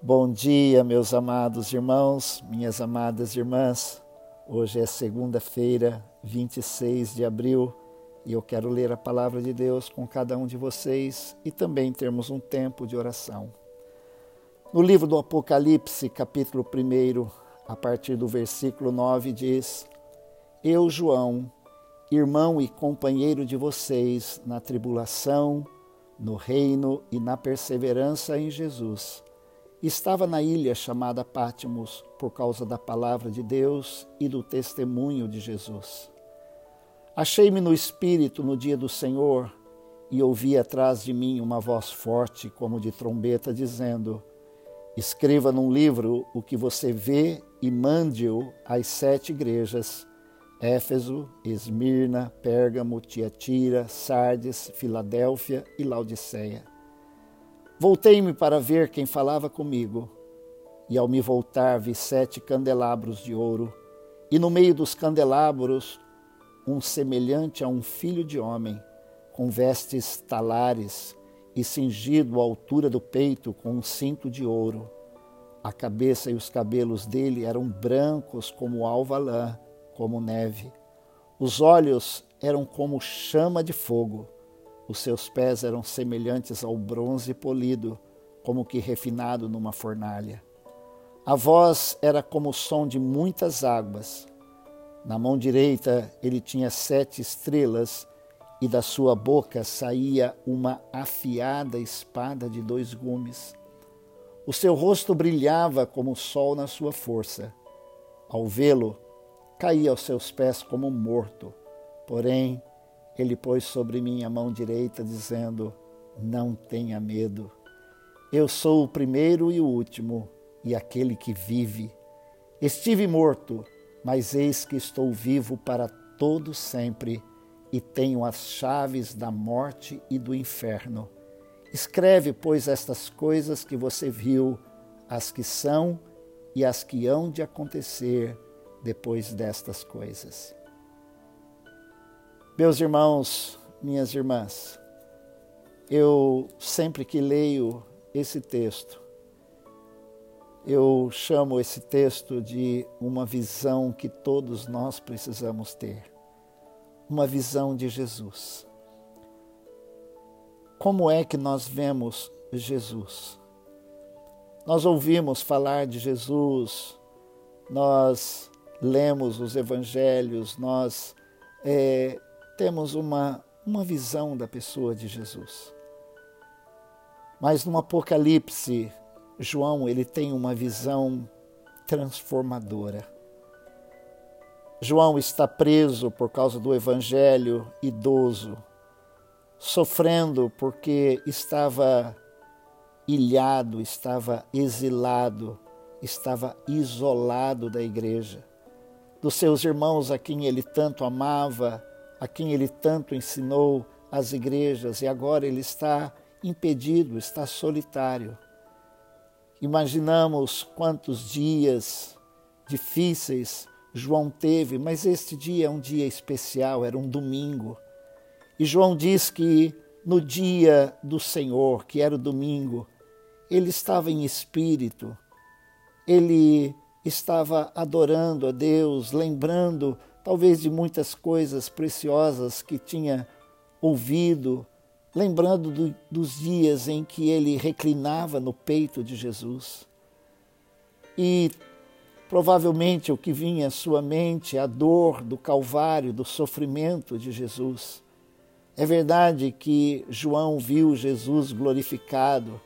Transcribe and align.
Bom 0.00 0.30
dia, 0.30 0.84
meus 0.84 1.12
amados 1.12 1.72
irmãos, 1.72 2.40
minhas 2.48 2.80
amadas 2.80 3.34
irmãs. 3.34 4.00
Hoje 4.46 4.78
é 4.78 4.86
segunda-feira, 4.86 6.04
26 6.22 7.16
de 7.16 7.24
abril, 7.24 7.74
e 8.24 8.32
eu 8.32 8.40
quero 8.40 8.68
ler 8.68 8.92
a 8.92 8.96
palavra 8.96 9.42
de 9.42 9.52
Deus 9.52 9.88
com 9.88 10.06
cada 10.06 10.38
um 10.38 10.46
de 10.46 10.56
vocês 10.56 11.36
e 11.44 11.50
também 11.50 11.92
termos 11.92 12.30
um 12.30 12.38
tempo 12.38 12.86
de 12.86 12.96
oração. 12.96 13.52
No 14.72 14.80
livro 14.82 15.04
do 15.08 15.18
Apocalipse, 15.18 16.08
capítulo 16.08 16.64
1, 16.64 17.28
a 17.66 17.74
partir 17.74 18.14
do 18.14 18.28
versículo 18.28 18.92
9, 18.92 19.32
diz: 19.32 19.84
Eu, 20.62 20.88
João, 20.88 21.50
irmão 22.08 22.60
e 22.60 22.68
companheiro 22.68 23.44
de 23.44 23.56
vocês 23.56 24.40
na 24.46 24.60
tribulação, 24.60 25.66
no 26.16 26.36
reino 26.36 27.02
e 27.10 27.18
na 27.18 27.36
perseverança 27.36 28.38
em 28.38 28.48
Jesus 28.48 29.26
Estava 29.80 30.26
na 30.26 30.42
ilha 30.42 30.74
chamada 30.74 31.24
Pátimos 31.24 32.04
por 32.18 32.30
causa 32.30 32.66
da 32.66 32.76
palavra 32.76 33.30
de 33.30 33.44
Deus 33.44 34.08
e 34.18 34.28
do 34.28 34.42
testemunho 34.42 35.28
de 35.28 35.38
Jesus. 35.38 36.10
Achei-me 37.14 37.60
no 37.60 37.72
Espírito 37.72 38.42
no 38.42 38.56
dia 38.56 38.76
do 38.76 38.88
Senhor 38.88 39.54
e 40.10 40.20
ouvi 40.20 40.58
atrás 40.58 41.04
de 41.04 41.12
mim 41.12 41.40
uma 41.40 41.60
voz 41.60 41.92
forte, 41.92 42.50
como 42.50 42.80
de 42.80 42.90
trombeta, 42.90 43.54
dizendo: 43.54 44.20
Escreva 44.96 45.52
num 45.52 45.70
livro 45.70 46.26
o 46.34 46.42
que 46.42 46.56
você 46.56 46.92
vê 46.92 47.40
e 47.62 47.70
mande-o 47.70 48.52
às 48.64 48.84
sete 48.88 49.30
igrejas: 49.30 50.04
Éfeso, 50.60 51.30
Esmirna, 51.44 52.32
Pérgamo, 52.42 53.00
Tiatira, 53.00 53.86
Sardes, 53.86 54.72
Filadélfia 54.74 55.64
e 55.78 55.84
Laodiceia. 55.84 56.77
Voltei-me 57.80 58.34
para 58.34 58.58
ver 58.58 58.88
quem 58.88 59.06
falava 59.06 59.48
comigo, 59.48 60.10
e 60.90 60.98
ao 60.98 61.06
me 61.06 61.20
voltar 61.20 61.78
vi 61.78 61.94
sete 61.94 62.40
candelabros 62.40 63.18
de 63.18 63.32
ouro, 63.32 63.72
e 64.32 64.36
no 64.36 64.50
meio 64.50 64.74
dos 64.74 64.96
candelabros 64.96 66.00
um 66.66 66.80
semelhante 66.80 67.62
a 67.62 67.68
um 67.68 67.80
filho 67.80 68.24
de 68.24 68.36
homem, 68.36 68.82
com 69.32 69.48
vestes 69.48 70.16
talares 70.26 71.16
e 71.54 71.62
cingido 71.62 72.40
à 72.40 72.42
altura 72.42 72.90
do 72.90 73.00
peito 73.00 73.54
com 73.54 73.70
um 73.74 73.82
cinto 73.82 74.28
de 74.28 74.44
ouro. 74.44 74.90
A 75.62 75.72
cabeça 75.72 76.32
e 76.32 76.34
os 76.34 76.50
cabelos 76.50 77.06
dele 77.06 77.44
eram 77.44 77.68
brancos 77.68 78.50
como 78.50 78.88
alva 78.88 79.18
lã, 79.18 79.56
como 79.94 80.20
neve. 80.20 80.72
Os 81.38 81.60
olhos 81.60 82.24
eram 82.42 82.64
como 82.64 83.00
chama 83.00 83.62
de 83.62 83.72
fogo 83.72 84.26
os 84.88 84.98
seus 84.98 85.28
pés 85.28 85.62
eram 85.62 85.82
semelhantes 85.82 86.64
ao 86.64 86.76
bronze 86.76 87.34
polido, 87.34 87.98
como 88.42 88.64
que 88.64 88.78
refinado 88.78 89.48
numa 89.48 89.70
fornalha. 89.70 90.42
A 91.26 91.34
voz 91.34 91.98
era 92.00 92.22
como 92.22 92.48
o 92.48 92.54
som 92.54 92.86
de 92.86 92.98
muitas 92.98 93.62
águas. 93.62 94.26
Na 95.04 95.18
mão 95.18 95.36
direita 95.36 96.10
ele 96.22 96.40
tinha 96.40 96.70
sete 96.70 97.20
estrelas, 97.20 98.08
e 98.60 98.66
da 98.66 98.82
sua 98.82 99.14
boca 99.14 99.62
saía 99.62 100.36
uma 100.46 100.80
afiada 100.92 101.78
espada 101.78 102.48
de 102.50 102.60
dois 102.60 102.92
gumes. 102.92 103.54
O 104.46 104.52
seu 104.52 104.74
rosto 104.74 105.14
brilhava 105.14 105.86
como 105.86 106.12
o 106.12 106.16
sol 106.16 106.56
na 106.56 106.66
sua 106.66 106.90
força. 106.90 107.54
Ao 108.28 108.46
vê-lo, 108.46 108.98
caía 109.58 109.90
aos 109.90 110.00
seus 110.00 110.32
pés 110.32 110.62
como 110.62 110.90
morto. 110.90 111.54
Porém, 112.06 112.60
ele 113.18 113.34
pôs 113.34 113.64
sobre 113.64 114.00
mim 114.00 114.24
a 114.24 114.30
mão 114.30 114.52
direita, 114.52 115.02
dizendo: 115.02 115.74
Não 116.20 116.54
tenha 116.54 117.00
medo. 117.00 117.50
Eu 118.32 118.46
sou 118.46 118.84
o 118.84 118.88
primeiro 118.88 119.50
e 119.50 119.60
o 119.60 119.66
último, 119.66 120.28
e 120.64 120.74
aquele 120.74 121.16
que 121.16 121.32
vive. 121.32 121.90
Estive 122.60 123.06
morto, 123.06 123.64
mas 124.04 124.34
eis 124.34 124.64
que 124.64 124.76
estou 124.76 125.12
vivo 125.12 125.56
para 125.56 125.88
todo 125.88 126.52
sempre, 126.52 127.22
e 127.72 127.80
tenho 127.80 128.24
as 128.24 128.36
chaves 128.36 129.14
da 129.14 129.30
morte 129.30 130.02
e 130.10 130.18
do 130.18 130.34
inferno. 130.34 131.08
Escreve, 131.72 132.32
pois, 132.32 132.66
estas 132.66 133.10
coisas 133.10 133.64
que 133.64 133.76
você 133.76 134.10
viu, 134.10 134.58
as 135.08 135.30
que 135.30 135.44
são 135.44 135.98
e 136.54 136.64
as 136.64 136.82
que 136.82 137.06
hão 137.06 137.30
de 137.30 137.42
acontecer 137.42 138.36
depois 138.82 139.32
destas 139.32 139.84
coisas. 139.84 140.54
Meus 142.58 142.80
irmãos, 142.80 143.56
minhas 143.80 144.12
irmãs, 144.12 144.80
eu 145.88 146.48
sempre 146.58 147.04
que 147.04 147.20
leio 147.20 147.86
esse 148.12 148.40
texto, 148.40 149.00
eu 150.66 151.08
chamo 151.12 151.60
esse 151.60 151.80
texto 151.80 152.42
de 152.42 152.84
uma 153.00 153.24
visão 153.24 153.92
que 153.92 154.08
todos 154.08 154.66
nós 154.66 154.98
precisamos 154.98 155.72
ter 155.72 156.02
uma 157.08 157.28
visão 157.28 157.76
de 157.76 157.88
Jesus. 157.88 158.66
Como 160.80 161.08
é 161.08 161.22
que 161.24 161.36
nós 161.36 161.68
vemos 161.68 162.28
Jesus? 162.52 163.38
Nós 164.66 164.84
ouvimos 164.84 165.40
falar 165.40 165.86
de 165.86 166.00
Jesus, 166.00 166.98
nós 167.70 168.50
lemos 168.82 169.38
os 169.38 169.54
evangelhos, 169.54 170.58
nós 170.58 171.14
é, 171.64 172.20
temos 172.58 172.96
uma, 172.96 173.42
uma 173.64 173.84
visão 173.84 174.36
da 174.36 174.48
pessoa 174.48 174.92
de 174.92 175.06
Jesus. 175.06 175.72
Mas 177.40 177.64
no 177.64 177.78
Apocalipse, 177.78 178.92
João 179.38 179.88
ele 179.88 180.04
tem 180.04 180.32
uma 180.32 180.56
visão 180.56 181.30
transformadora. 181.86 183.08
João 184.80 185.16
está 185.16 185.46
preso 185.46 186.10
por 186.10 186.30
causa 186.30 186.58
do 186.58 186.74
evangelho 186.74 187.72
idoso, 187.80 188.58
sofrendo 189.56 190.52
porque 190.58 191.22
estava 191.24 192.16
ilhado, 193.06 193.80
estava 193.80 194.44
exilado, 194.52 195.56
estava 196.02 196.56
isolado 196.66 197.70
da 197.70 197.80
igreja, 197.80 198.44
dos 199.22 199.34
seus 199.34 199.64
irmãos 199.64 200.10
a 200.10 200.18
quem 200.18 200.46
ele 200.46 200.62
tanto 200.62 201.04
amava 201.04 201.87
a 202.20 202.26
quem 202.26 202.52
ele 202.52 202.68
tanto 202.68 203.14
ensinou 203.14 203.86
as 204.10 204.32
igrejas, 204.32 205.02
e 205.02 205.06
agora 205.06 205.46
ele 205.46 205.60
está 205.60 206.12
impedido, 206.42 207.18
está 207.18 207.46
solitário. 207.46 208.36
Imaginamos 209.60 210.62
quantos 210.62 211.28
dias 211.30 212.16
difíceis 212.68 213.66
João 213.92 214.30
teve, 214.30 214.78
mas 214.78 215.04
este 215.04 215.36
dia 215.36 215.66
é 215.66 215.70
um 215.70 215.80
dia 215.80 216.06
especial, 216.06 216.84
era 216.84 216.96
um 216.96 217.08
domingo. 217.08 217.76
E 218.58 218.64
João 218.64 218.96
diz 218.96 219.30
que 219.30 219.74
no 220.04 220.20
dia 220.20 220.94
do 221.02 221.18
Senhor, 221.18 221.84
que 221.84 222.00
era 222.00 222.14
o 222.14 222.18
domingo, 222.18 222.86
ele 223.50 223.70
estava 223.70 224.10
em 224.10 224.24
espírito, 224.24 225.16
ele 226.06 226.74
estava 227.04 227.72
adorando 227.74 228.46
a 228.46 228.52
Deus, 228.52 229.12
lembrando 229.12 229.98
talvez 230.28 230.60
de 230.60 230.68
muitas 230.68 231.14
coisas 231.14 231.70
preciosas 231.70 232.60
que 232.60 232.78
tinha 232.78 233.26
ouvido, 233.80 234.66
lembrando 235.14 235.70
do, 235.70 235.94
dos 236.10 236.38
dias 236.38 236.86
em 236.86 237.02
que 237.02 237.30
ele 237.30 237.56
reclinava 237.56 238.38
no 238.38 238.52
peito 238.52 239.02
de 239.02 239.16
Jesus. 239.16 239.86
E 241.16 241.50
provavelmente 242.28 243.10
o 243.10 243.16
que 243.16 243.32
vinha 243.32 243.68
à 243.68 243.70
sua 243.70 244.02
mente 244.02 244.58
a 244.58 244.66
dor 244.66 245.22
do 245.22 245.38
Calvário, 245.38 246.12
do 246.12 246.26
sofrimento 246.26 247.18
de 247.18 247.32
Jesus. 247.32 248.02
É 248.76 248.84
verdade 248.84 249.50
que 249.50 250.04
João 250.10 250.58
viu 250.58 250.94
Jesus 250.94 251.52
glorificado. 251.52 252.60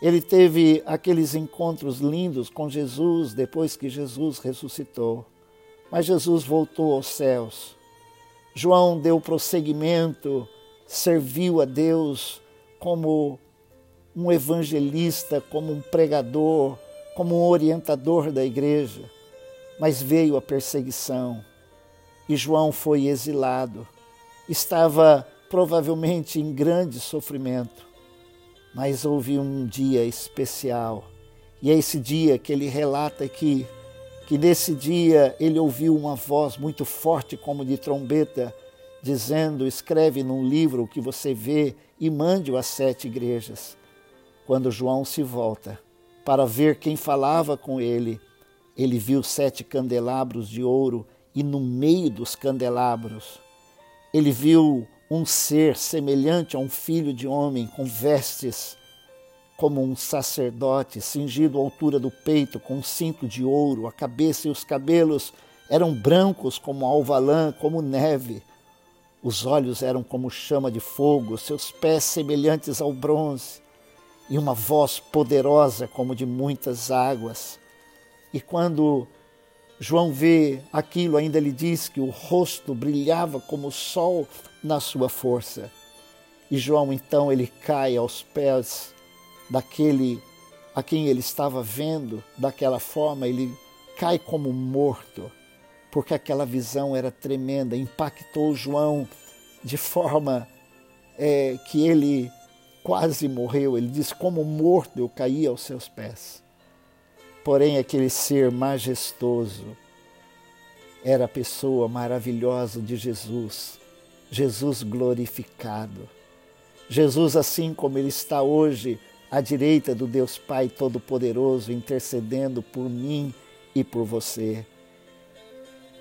Ele 0.00 0.22
teve 0.22 0.82
aqueles 0.86 1.34
encontros 1.34 1.98
lindos 1.98 2.48
com 2.48 2.70
Jesus 2.70 3.34
depois 3.34 3.76
que 3.76 3.90
Jesus 3.90 4.38
ressuscitou. 4.38 5.26
Mas 5.94 6.06
Jesus 6.06 6.42
voltou 6.42 6.92
aos 6.92 7.06
céus. 7.06 7.76
João 8.52 8.98
deu 8.98 9.20
prosseguimento, 9.20 10.48
serviu 10.88 11.60
a 11.60 11.64
Deus 11.64 12.42
como 12.80 13.38
um 14.16 14.32
evangelista, 14.32 15.40
como 15.40 15.72
um 15.72 15.80
pregador, 15.80 16.76
como 17.14 17.36
um 17.36 17.46
orientador 17.46 18.32
da 18.32 18.44
igreja. 18.44 19.08
Mas 19.78 20.02
veio 20.02 20.36
a 20.36 20.42
perseguição 20.42 21.44
e 22.28 22.34
João 22.34 22.72
foi 22.72 23.06
exilado. 23.06 23.86
Estava 24.48 25.24
provavelmente 25.48 26.40
em 26.40 26.52
grande 26.52 26.98
sofrimento, 26.98 27.86
mas 28.74 29.04
houve 29.04 29.38
um 29.38 29.64
dia 29.64 30.04
especial. 30.04 31.04
E 31.62 31.70
é 31.70 31.74
esse 31.74 32.00
dia 32.00 32.36
que 32.36 32.52
ele 32.52 32.66
relata 32.66 33.22
aqui 33.22 33.64
que 34.26 34.38
nesse 34.38 34.74
dia 34.74 35.36
ele 35.38 35.58
ouviu 35.58 35.96
uma 35.96 36.14
voz 36.14 36.56
muito 36.56 36.84
forte, 36.84 37.36
como 37.36 37.64
de 37.64 37.76
trombeta, 37.76 38.54
dizendo: 39.02 39.66
Escreve 39.66 40.22
num 40.22 40.46
livro 40.46 40.82
o 40.84 40.88
que 40.88 41.00
você 41.00 41.34
vê 41.34 41.74
e 42.00 42.10
mande-o 42.10 42.56
às 42.56 42.66
sete 42.66 43.06
igrejas. 43.06 43.76
Quando 44.46 44.70
João 44.70 45.04
se 45.04 45.22
volta 45.22 45.78
para 46.24 46.46
ver 46.46 46.76
quem 46.76 46.96
falava 46.96 47.56
com 47.56 47.80
ele, 47.80 48.20
ele 48.76 48.98
viu 48.98 49.22
sete 49.22 49.62
candelabros 49.62 50.48
de 50.48 50.62
ouro 50.62 51.06
e 51.34 51.42
no 51.42 51.60
meio 51.60 52.10
dos 52.10 52.34
candelabros 52.34 53.40
ele 54.14 54.30
viu 54.30 54.86
um 55.10 55.26
ser 55.26 55.76
semelhante 55.76 56.54
a 56.54 56.58
um 56.58 56.68
filho 56.68 57.12
de 57.12 57.26
homem 57.26 57.66
com 57.66 57.84
vestes 57.84 58.76
como 59.56 59.82
um 59.82 59.94
sacerdote, 59.94 61.00
cingido 61.00 61.58
à 61.58 61.62
altura 61.62 61.98
do 61.98 62.10
peito 62.10 62.58
com 62.58 62.76
um 62.76 62.82
cinto 62.82 63.26
de 63.26 63.44
ouro, 63.44 63.86
a 63.86 63.92
cabeça 63.92 64.48
e 64.48 64.50
os 64.50 64.64
cabelos 64.64 65.32
eram 65.70 65.94
brancos 65.94 66.58
como 66.58 66.84
alvalã, 66.84 67.52
como 67.52 67.80
neve. 67.80 68.42
Os 69.22 69.46
olhos 69.46 69.82
eram 69.82 70.02
como 70.02 70.30
chama 70.30 70.70
de 70.70 70.80
fogo, 70.80 71.38
seus 71.38 71.70
pés 71.70 72.04
semelhantes 72.04 72.80
ao 72.80 72.92
bronze, 72.92 73.62
e 74.28 74.38
uma 74.38 74.54
voz 74.54 74.98
poderosa 74.98 75.86
como 75.86 76.14
de 76.14 76.26
muitas 76.26 76.90
águas. 76.90 77.58
E 78.32 78.40
quando 78.40 79.06
João 79.78 80.12
vê 80.12 80.60
aquilo, 80.72 81.16
ainda 81.16 81.40
lhe 81.40 81.52
diz 81.52 81.88
que 81.88 82.00
o 82.00 82.10
rosto 82.10 82.74
brilhava 82.74 83.40
como 83.40 83.68
o 83.68 83.72
sol 83.72 84.26
na 84.62 84.80
sua 84.80 85.08
força. 85.08 85.70
E 86.50 86.56
João 86.56 86.92
então 86.92 87.32
ele 87.32 87.46
cai 87.46 87.96
aos 87.96 88.22
pés 88.22 88.93
daquele 89.50 90.20
a 90.74 90.82
quem 90.82 91.06
ele 91.06 91.20
estava 91.20 91.62
vendo 91.62 92.22
daquela 92.36 92.80
forma, 92.80 93.28
ele 93.28 93.56
cai 93.96 94.18
como 94.18 94.52
morto, 94.52 95.30
porque 95.90 96.12
aquela 96.12 96.44
visão 96.44 96.96
era 96.96 97.12
tremenda, 97.12 97.76
impactou 97.76 98.54
João 98.54 99.08
de 99.62 99.76
forma 99.76 100.48
é, 101.16 101.56
que 101.70 101.86
ele 101.86 102.30
quase 102.82 103.28
morreu. 103.28 103.78
Ele 103.78 103.86
diz: 103.86 104.12
Como 104.12 104.42
morto 104.42 104.98
eu 104.98 105.08
caí 105.08 105.46
aos 105.46 105.62
seus 105.62 105.88
pés. 105.88 106.42
Porém, 107.44 107.78
aquele 107.78 108.10
ser 108.10 108.50
majestoso 108.50 109.76
era 111.04 111.26
a 111.26 111.28
pessoa 111.28 111.86
maravilhosa 111.86 112.80
de 112.80 112.96
Jesus, 112.96 113.78
Jesus 114.30 114.82
glorificado. 114.82 116.08
Jesus, 116.88 117.36
assim 117.36 117.74
como 117.74 117.98
ele 117.98 118.08
está 118.08 118.42
hoje 118.42 118.98
à 119.34 119.40
direita 119.40 119.96
do 119.96 120.06
Deus 120.06 120.38
Pai 120.38 120.68
Todo-Poderoso, 120.68 121.72
intercedendo 121.72 122.62
por 122.62 122.88
mim 122.88 123.34
e 123.74 123.82
por 123.82 124.04
você. 124.04 124.64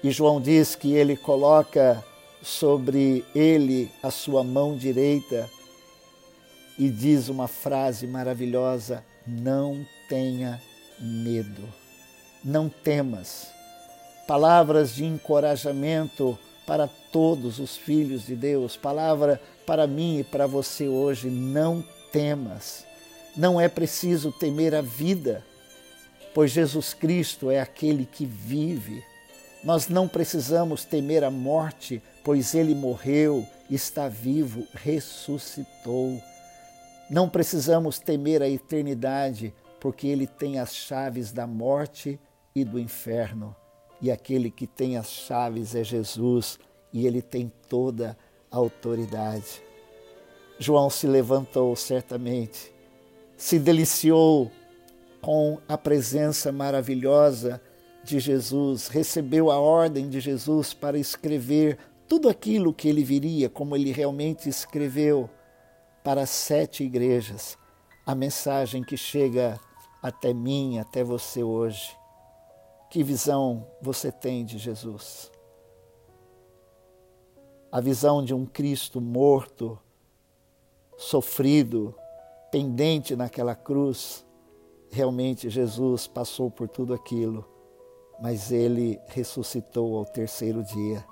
E 0.04 0.12
João 0.12 0.40
diz 0.40 0.76
que 0.76 0.94
ele 0.94 1.18
coloca 1.18 2.04
sobre 2.44 3.26
ele 3.34 3.90
a 4.04 4.12
sua 4.12 4.44
mão 4.44 4.78
direita 4.78 5.50
e 6.78 6.92
diz 6.92 7.28
uma 7.28 7.48
frase 7.48 8.06
maravilhosa: 8.06 9.04
Não 9.26 9.84
tenha 10.08 10.62
medo, 11.00 11.68
não 12.46 12.70
temas. 12.70 13.48
Palavras 14.28 14.94
de 14.94 15.06
encorajamento 15.06 16.38
para 16.68 16.88
todos 17.12 17.58
os 17.58 17.76
filhos 17.76 18.28
de 18.28 18.36
Deus, 18.36 18.78
palavra 18.78 19.42
para 19.66 19.88
mim 19.88 20.20
e 20.20 20.24
para 20.24 20.46
você 20.46 20.88
hoje: 20.88 21.32
não 21.32 21.84
temas. 22.12 22.93
Não 23.36 23.60
é 23.60 23.68
preciso 23.68 24.32
temer 24.32 24.76
a 24.76 24.82
vida, 24.82 25.44
pois 26.34 26.52
Jesus 26.52 26.94
Cristo 26.94 27.50
é 27.50 27.60
aquele 27.60 28.06
que 28.06 28.26
vive. 28.26 29.04
Nós 29.64 29.88
não 29.88 30.08
precisamos 30.08 30.86
temer 30.86 31.24
a 31.24 31.32
morte, 31.32 32.02
pois 32.24 32.54
ele 32.54 32.76
morreu, 32.76 33.46
está 33.70 34.08
vivo, 34.08 34.68
ressuscitou. 34.74 36.22
Não 37.10 37.28
precisamos 37.28 37.98
temer 37.98 38.42
a 38.42 38.50
eternidade, 38.50 39.54
porque 39.80 40.08
ele 40.08 40.28
tem 40.28 40.60
as 40.60 40.76
chaves 40.76 41.32
da 41.32 41.48
morte 41.48 42.20
e 42.56 42.64
do 42.64 42.80
inferno. 42.80 43.56
E 44.00 44.12
aquele 44.12 44.52
que 44.52 44.68
tem 44.68 44.98
as 44.98 45.10
chaves 45.10 45.74
é 45.74 45.84
Jesus, 45.84 46.60
e 46.92 47.08
ele 47.08 47.22
tem 47.22 47.52
toda 47.68 48.16
a 48.52 48.58
autoridade. 48.58 49.64
João 50.60 50.90
se 50.90 51.08
levantou 51.08 51.76
certamente, 51.76 52.72
se 53.44 53.60
deliciou 53.60 54.50
com 55.22 55.60
a 55.68 55.78
presença 55.78 56.50
maravilhosa 56.50 57.62
de 58.02 58.18
Jesus, 58.18 58.88
recebeu 58.88 59.52
a 59.52 59.60
ordem 59.60 60.08
de 60.08 60.22
Jesus 60.22 60.74
para 60.74 60.98
escrever 60.98 61.78
tudo 62.08 62.30
aquilo 62.30 62.74
que 62.74 62.88
ele 62.88 63.04
viria, 63.04 63.50
como 63.50 63.76
ele 63.76 63.92
realmente 63.92 64.48
escreveu 64.48 65.30
para 66.06 66.26
sete 66.26 66.86
igrejas, 66.86 67.58
a 68.06 68.16
mensagem 68.16 68.82
que 68.82 68.96
chega 68.96 69.60
até 70.02 70.34
mim, 70.34 70.80
até 70.80 71.04
você 71.04 71.44
hoje. 71.44 71.94
Que 72.90 73.04
visão 73.04 73.68
você 73.82 74.10
tem 74.10 74.46
de 74.46 74.58
Jesus? 74.58 75.30
A 77.70 77.82
visão 77.82 78.24
de 78.24 78.34
um 78.34 78.46
Cristo 78.46 79.02
morto, 79.02 79.78
sofrido, 80.98 81.94
pendente 82.54 83.16
naquela 83.18 83.56
cruz. 83.56 84.26
Realmente 84.90 85.50
Jesus 85.50 86.08
passou 86.08 86.50
por 86.50 86.70
tudo 86.70 86.94
aquilo, 86.94 87.44
mas 88.22 88.52
ele 88.52 88.98
ressuscitou 89.08 89.98
ao 89.98 90.06
terceiro 90.06 90.64
dia. 90.64 91.04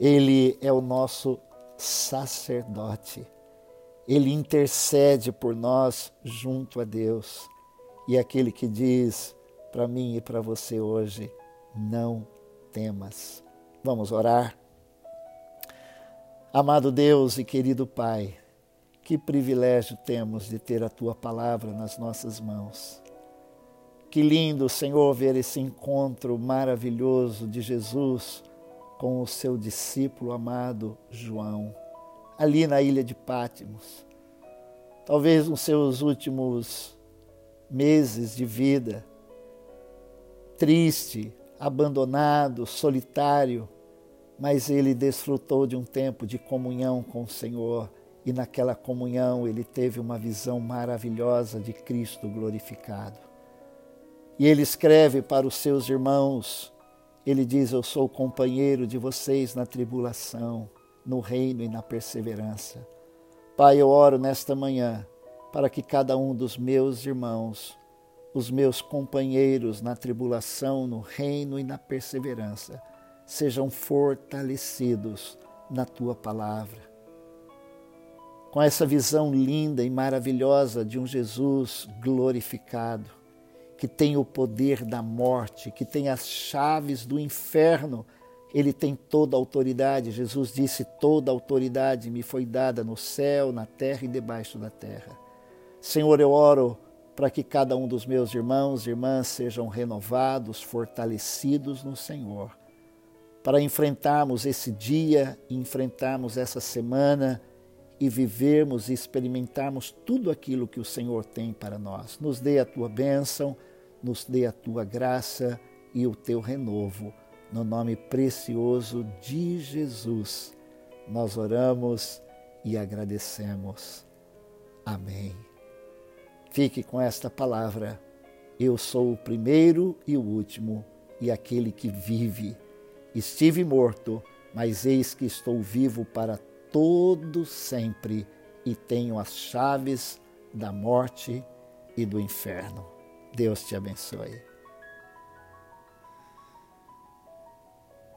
Ele 0.00 0.58
é 0.60 0.72
o 0.72 0.80
nosso 0.80 1.38
sacerdote 1.76 3.24
ele 4.08 4.32
intercede 4.32 5.30
por 5.30 5.54
nós 5.54 6.10
junto 6.24 6.80
a 6.80 6.84
Deus. 6.84 7.46
E 8.08 8.16
é 8.16 8.20
aquele 8.20 8.50
que 8.50 8.66
diz 8.66 9.36
para 9.70 9.86
mim 9.86 10.16
e 10.16 10.20
para 10.20 10.40
você 10.40 10.80
hoje: 10.80 11.30
não 11.76 12.26
temas. 12.72 13.44
Vamos 13.84 14.10
orar. 14.10 14.58
Amado 16.50 16.90
Deus 16.90 17.36
e 17.36 17.44
querido 17.44 17.86
Pai, 17.86 18.34
que 19.08 19.16
privilégio 19.16 19.96
temos 20.04 20.50
de 20.50 20.58
ter 20.58 20.84
a 20.84 20.88
tua 20.90 21.14
palavra 21.14 21.72
nas 21.72 21.96
nossas 21.96 22.38
mãos. 22.38 23.02
Que 24.10 24.20
lindo, 24.20 24.68
Senhor, 24.68 25.14
ver 25.14 25.34
esse 25.34 25.58
encontro 25.58 26.38
maravilhoso 26.38 27.48
de 27.48 27.62
Jesus 27.62 28.44
com 28.98 29.22
o 29.22 29.26
seu 29.26 29.56
discípulo 29.56 30.30
amado 30.30 30.94
João 31.10 31.74
ali 32.36 32.66
na 32.66 32.82
ilha 32.82 33.02
de 33.02 33.14
Pátimos. 33.14 34.04
Talvez 35.06 35.48
nos 35.48 35.62
seus 35.62 36.02
últimos 36.02 36.94
meses 37.70 38.36
de 38.36 38.44
vida, 38.44 39.02
triste, 40.58 41.32
abandonado, 41.58 42.66
solitário, 42.66 43.66
mas 44.38 44.68
ele 44.68 44.92
desfrutou 44.92 45.66
de 45.66 45.76
um 45.76 45.82
tempo 45.82 46.26
de 46.26 46.36
comunhão 46.36 47.02
com 47.02 47.22
o 47.22 47.28
Senhor 47.28 47.88
e 48.24 48.32
naquela 48.32 48.74
comunhão 48.74 49.46
ele 49.46 49.64
teve 49.64 50.00
uma 50.00 50.18
visão 50.18 50.60
maravilhosa 50.60 51.60
de 51.60 51.72
Cristo 51.72 52.28
glorificado. 52.28 53.18
E 54.38 54.46
ele 54.46 54.62
escreve 54.62 55.22
para 55.22 55.46
os 55.46 55.54
seus 55.54 55.88
irmãos, 55.88 56.72
ele 57.26 57.44
diz: 57.44 57.72
Eu 57.72 57.82
sou 57.82 58.08
companheiro 58.08 58.86
de 58.86 58.98
vocês 58.98 59.54
na 59.54 59.66
tribulação 59.66 60.68
no 61.08 61.20
reino 61.20 61.62
e 61.62 61.68
na 61.68 61.82
perseverança. 61.82 62.86
Pai, 63.56 63.80
eu 63.80 63.88
oro 63.88 64.18
nesta 64.18 64.54
manhã 64.54 65.06
para 65.50 65.70
que 65.70 65.82
cada 65.82 66.18
um 66.18 66.34
dos 66.34 66.58
meus 66.58 67.06
irmãos, 67.06 67.78
os 68.34 68.50
meus 68.50 68.82
companheiros 68.82 69.80
na 69.80 69.96
tribulação, 69.96 70.86
no 70.86 71.00
reino 71.00 71.58
e 71.58 71.64
na 71.64 71.78
perseverança, 71.78 72.80
sejam 73.24 73.70
fortalecidos 73.70 75.38
na 75.70 75.86
tua 75.86 76.14
palavra. 76.14 76.87
Com 78.50 78.62
essa 78.62 78.86
visão 78.86 79.32
linda 79.32 79.84
e 79.84 79.90
maravilhosa 79.90 80.84
de 80.84 80.98
um 80.98 81.06
Jesus 81.06 81.88
glorificado, 82.02 83.10
que 83.76 83.86
tem 83.86 84.16
o 84.16 84.24
poder 84.24 84.84
da 84.84 85.02
morte, 85.02 85.70
que 85.70 85.84
tem 85.84 86.08
as 86.08 86.26
chaves 86.26 87.04
do 87.04 87.18
inferno 87.18 88.06
ele 88.52 88.72
tem 88.72 88.94
toda 88.94 89.36
a 89.36 89.38
autoridade. 89.38 90.10
Jesus 90.10 90.52
disse: 90.52 90.84
Toda 90.84 91.30
a 91.30 91.34
autoridade 91.34 92.10
me 92.10 92.22
foi 92.22 92.46
dada 92.46 92.82
no 92.82 92.96
céu, 92.96 93.52
na 93.52 93.66
terra 93.66 94.04
e 94.04 94.08
debaixo 94.08 94.58
da 94.58 94.70
terra. 94.70 95.18
Senhor, 95.80 96.20
eu 96.20 96.30
oro 96.30 96.78
para 97.14 97.30
que 97.30 97.42
cada 97.42 97.76
um 97.76 97.86
dos 97.86 98.06
meus 98.06 98.32
irmãos 98.34 98.86
e 98.86 98.90
irmãs 98.90 99.26
sejam 99.26 99.66
renovados, 99.68 100.62
fortalecidos 100.62 101.82
no 101.82 101.96
Senhor, 101.96 102.56
para 103.42 103.60
enfrentarmos 103.60 104.46
esse 104.46 104.70
dia, 104.70 105.38
enfrentarmos 105.50 106.36
essa 106.36 106.60
semana 106.60 107.42
e 108.00 108.08
vivermos 108.08 108.88
e 108.88 108.92
experimentarmos 108.92 109.90
tudo 109.90 110.30
aquilo 110.30 110.68
que 110.68 110.80
o 110.80 110.84
Senhor 110.84 111.24
tem 111.24 111.52
para 111.52 111.78
nós. 111.78 112.18
Nos 112.20 112.40
dê 112.40 112.58
a 112.58 112.64
tua 112.64 112.88
bênção, 112.88 113.56
nos 114.02 114.24
dê 114.24 114.46
a 114.46 114.52
tua 114.52 114.84
graça 114.84 115.60
e 115.94 116.06
o 116.06 116.14
teu 116.14 116.40
renovo 116.40 117.12
no 117.52 117.64
nome 117.64 117.96
precioso 117.96 119.06
de 119.20 119.58
Jesus, 119.58 120.54
nós 121.08 121.36
oramos 121.36 122.20
e 122.64 122.76
agradecemos. 122.76 124.06
Amém 124.84 125.34
Fique 126.50 126.82
com 126.82 127.00
esta 127.00 127.30
palavra. 127.30 128.00
Eu 128.58 128.76
sou 128.76 129.12
o 129.12 129.16
primeiro 129.16 129.96
e 130.06 130.16
o 130.16 130.20
último, 130.20 130.84
e 131.20 131.30
aquele 131.30 131.70
que 131.70 131.88
vive. 131.88 132.56
Estive 133.14 133.62
morto, 133.62 134.22
mas 134.54 134.84
eis 134.86 135.14
que 135.14 135.26
estou 135.26 135.60
vivo 135.60 136.04
para 136.04 136.38
todo 136.72 137.44
sempre 137.44 138.26
e 138.64 138.74
tenho 138.74 139.18
as 139.18 139.34
chaves 139.34 140.20
da 140.52 140.72
morte 140.72 141.44
e 141.96 142.04
do 142.04 142.20
inferno. 142.20 142.86
Deus 143.34 143.64
te 143.66 143.76
abençoe. 143.76 144.47